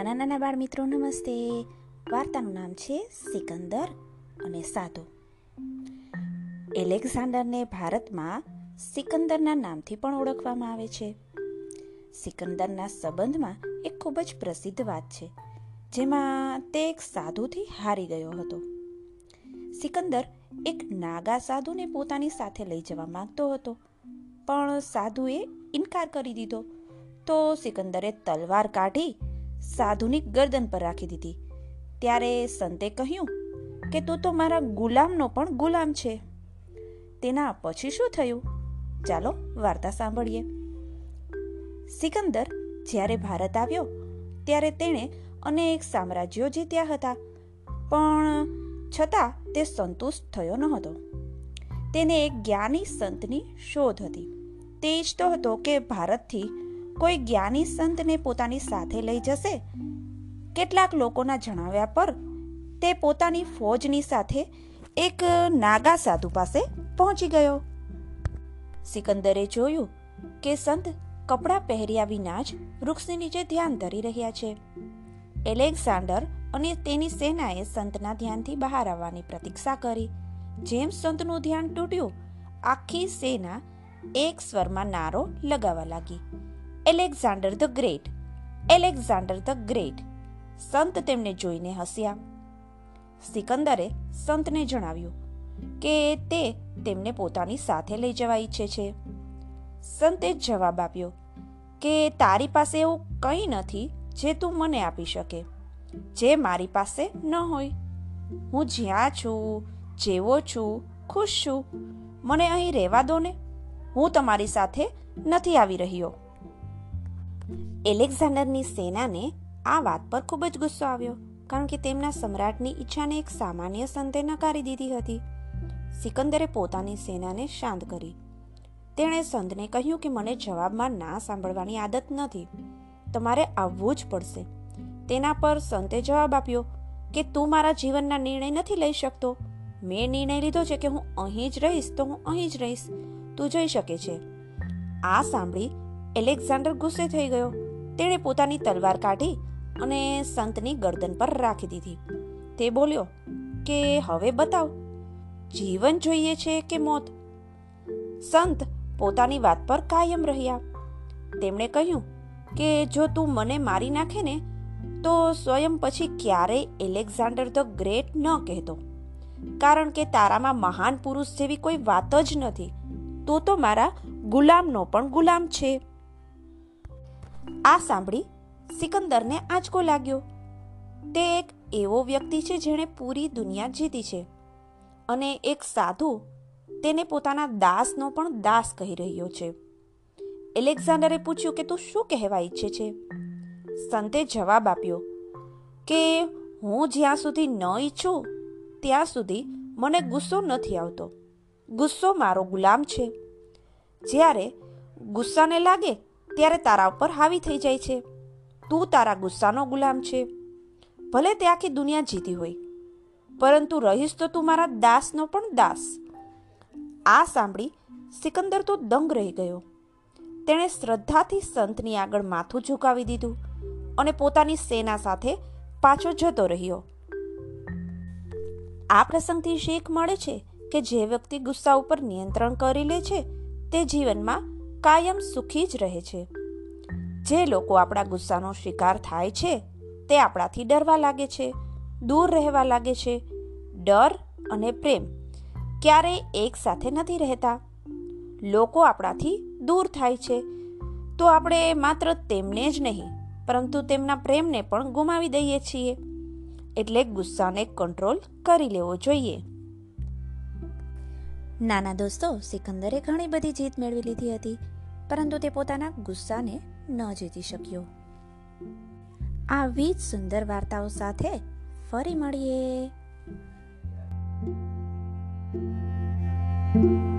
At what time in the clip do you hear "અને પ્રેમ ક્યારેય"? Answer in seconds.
244.50-246.20